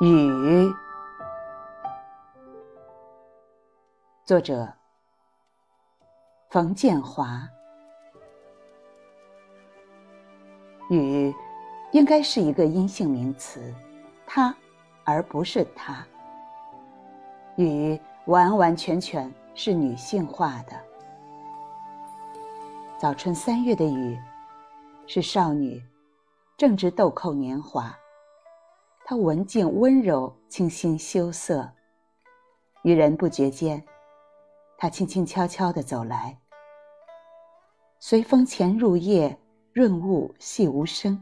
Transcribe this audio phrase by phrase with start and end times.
[0.00, 0.74] 雨，
[4.24, 4.66] 作者
[6.48, 7.46] 冯建华。
[10.88, 11.34] 雨
[11.92, 13.74] 应该是一个阴性名词，
[14.26, 14.56] 它
[15.04, 16.02] 而不是他。
[17.56, 20.72] 雨完完全全是女性化的。
[22.98, 24.18] 早春三月的雨，
[25.06, 25.78] 是少女，
[26.56, 27.94] 正值豆蔻年华。
[29.10, 31.68] 他文静温柔，清新羞涩。
[32.84, 33.82] 于人不觉间，
[34.78, 36.38] 他轻轻悄悄地走来。
[37.98, 39.36] 随风潜入夜，
[39.72, 41.20] 润物细无声。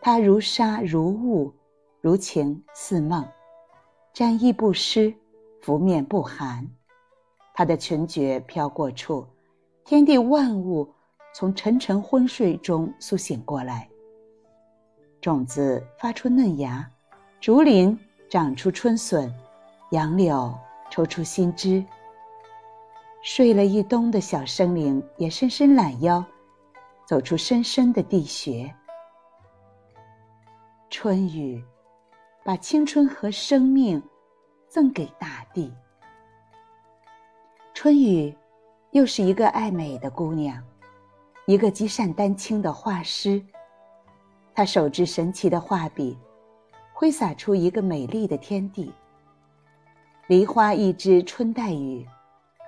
[0.00, 1.52] 他如纱如雾，
[2.00, 3.22] 如情似梦，
[4.14, 5.14] 沾衣不湿，
[5.60, 6.66] 拂面不寒。
[7.52, 9.26] 他的裙角飘过处，
[9.84, 10.90] 天地万物
[11.34, 13.86] 从沉沉昏睡中苏醒过来。
[15.24, 16.86] 种子发出嫩芽，
[17.40, 19.34] 竹林长出春笋，
[19.90, 20.54] 杨柳
[20.90, 21.82] 抽出新枝。
[23.22, 26.22] 睡了一冬的小生灵也伸伸懒腰，
[27.06, 28.70] 走出深深的地穴。
[30.90, 31.64] 春雨，
[32.44, 34.02] 把青春和生命
[34.68, 35.72] 赠给大地。
[37.72, 38.36] 春雨，
[38.90, 40.62] 又是一个爱美的姑娘，
[41.46, 43.42] 一个积善丹青的画师。
[44.54, 46.16] 他手执神奇的画笔，
[46.92, 48.92] 挥洒出一个美丽的天地。
[50.28, 52.06] 梨花一枝春带雨，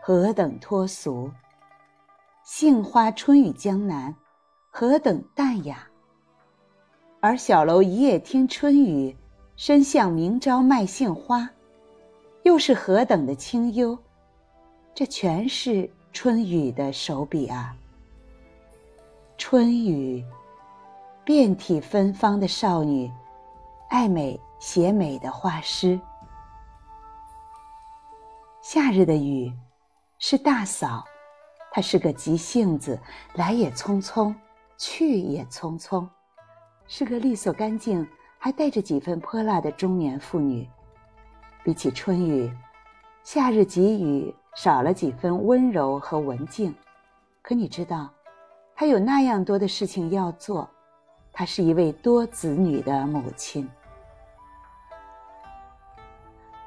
[0.03, 1.31] 何等脱俗；
[2.42, 4.12] 杏花春雨江南，
[4.69, 5.87] 何等淡雅。
[7.20, 9.17] 而小楼一夜听春雨，
[9.55, 11.48] 深巷明朝卖杏花，
[12.42, 13.97] 又是何等的清幽。
[14.92, 17.77] 这全是春雨的手笔啊！
[19.39, 20.25] 春雨。
[21.27, 23.13] 遍体芬芳的少女，
[23.89, 26.01] 爱美写美的画师。
[28.63, 29.53] 夏日的雨，
[30.20, 31.05] 是大嫂，
[31.73, 32.97] 她是个急性子，
[33.35, 34.33] 来也匆匆，
[34.79, 36.07] 去也匆匆，
[36.86, 38.07] 是个利索干净，
[38.39, 40.70] 还带着几分泼辣的中年妇女。
[41.65, 42.48] 比起春雨，
[43.25, 46.73] 夏日急雨少了几分温柔和文静，
[47.42, 48.09] 可你知道，
[48.77, 50.70] 她有那样多的事情要做。
[51.39, 53.69] 她是一位多子女的母亲，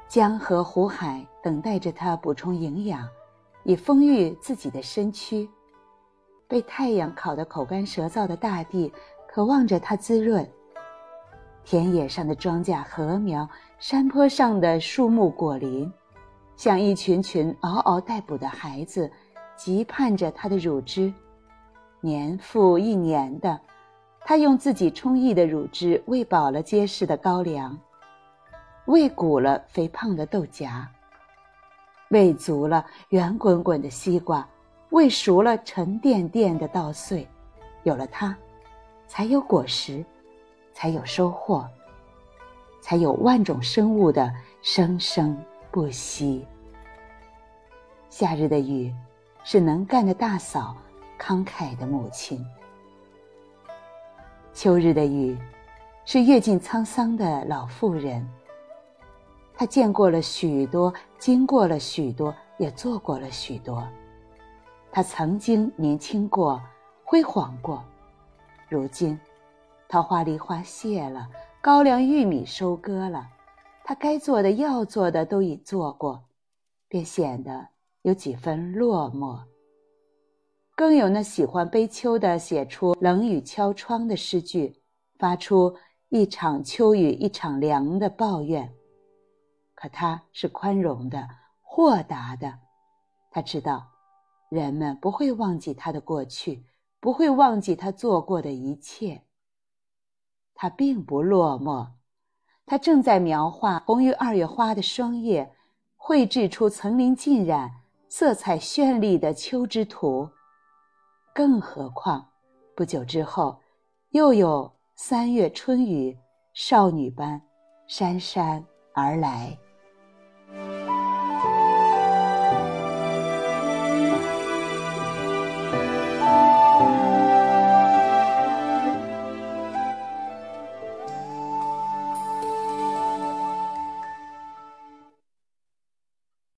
[0.06, 3.04] 江河湖海等待着她补充营养，
[3.64, 5.50] 以丰裕自己的身躯。
[6.46, 8.92] 被太阳烤得口干舌燥的大地，
[9.26, 10.48] 渴望着她滋润。
[11.64, 13.48] 田野上的庄稼、禾苗，
[13.80, 15.92] 山坡上的树木、果林，
[16.54, 19.10] 像一群群嗷嗷待哺的孩子，
[19.56, 21.12] 急盼着她的乳汁。
[22.00, 23.60] 年复一年的。
[24.24, 27.76] 他用自己充溢的乳汁喂饱了结实的高粱，
[28.84, 30.86] 喂鼓了肥胖的豆荚，
[32.10, 34.46] 喂足了圆滚滚的西瓜，
[34.90, 37.26] 喂熟了沉甸甸的稻穗。
[37.82, 38.36] 有了它，
[39.08, 40.04] 才有果实，
[40.72, 41.66] 才有收获，
[42.80, 44.32] 才有万种生物的
[44.62, 45.36] 生生
[45.70, 46.46] 不息。
[48.10, 48.94] 夏日的雨，
[49.44, 50.76] 是能干的大嫂，
[51.18, 52.44] 慷慨的母亲。
[54.52, 55.38] 秋日的雨，
[56.04, 58.28] 是阅尽沧桑的老妇人。
[59.54, 63.86] 她见过了许多，经过了许多，也做过了许多。
[64.90, 66.60] 她曾经年轻过，
[67.04, 67.82] 辉煌过。
[68.68, 69.18] 如今，
[69.88, 71.28] 桃花梨花谢了，
[71.60, 73.28] 高粱玉米收割了，
[73.84, 76.22] 她该做的、要做的都已做过，
[76.88, 77.68] 便显得
[78.02, 79.38] 有几分落寞。
[80.80, 84.80] 更有那喜欢悲秋的，写出冷雨敲窗的诗句，
[85.18, 85.76] 发出
[86.08, 88.72] 一场秋雨一场凉的抱怨。
[89.74, 91.28] 可他是宽容的、
[91.60, 92.60] 豁达的，
[93.30, 93.86] 他知道，
[94.48, 96.64] 人们不会忘记他的过去，
[96.98, 99.20] 不会忘记他做过的一切。
[100.54, 101.88] 他并不落寞，
[102.64, 105.54] 他正在描画红于二月花的霜叶，
[105.98, 107.70] 绘制出层林尽染、
[108.08, 110.30] 色彩绚丽的秋之图。
[111.34, 112.26] 更何况，
[112.74, 113.58] 不久之后，
[114.10, 116.16] 又有三月春雨，
[116.52, 117.40] 少女般
[117.86, 119.56] 姗姗而来。